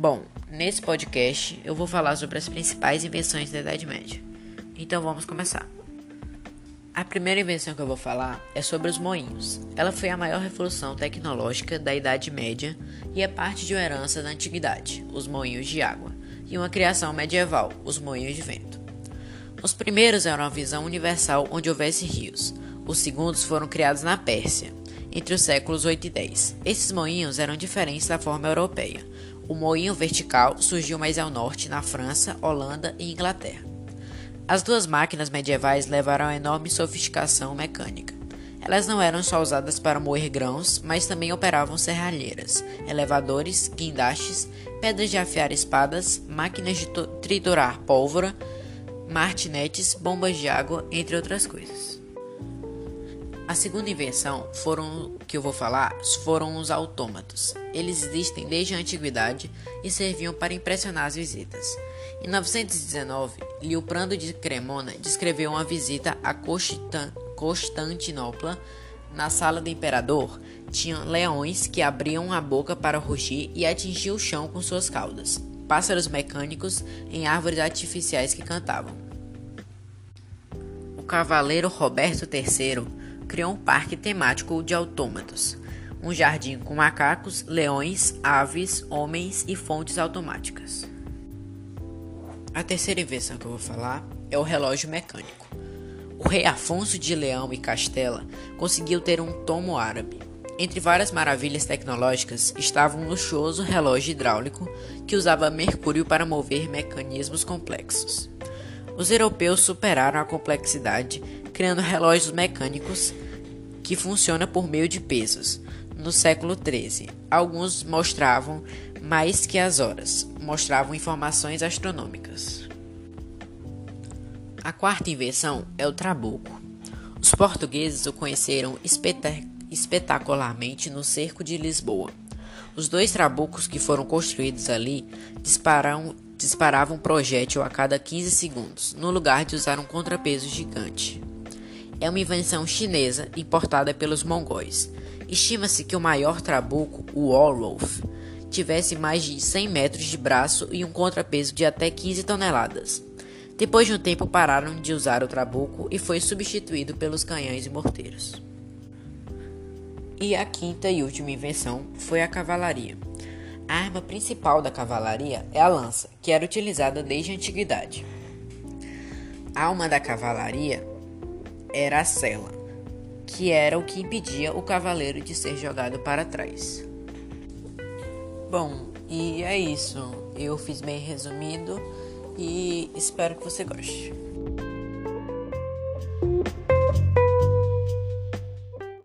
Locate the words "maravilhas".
101.12-101.64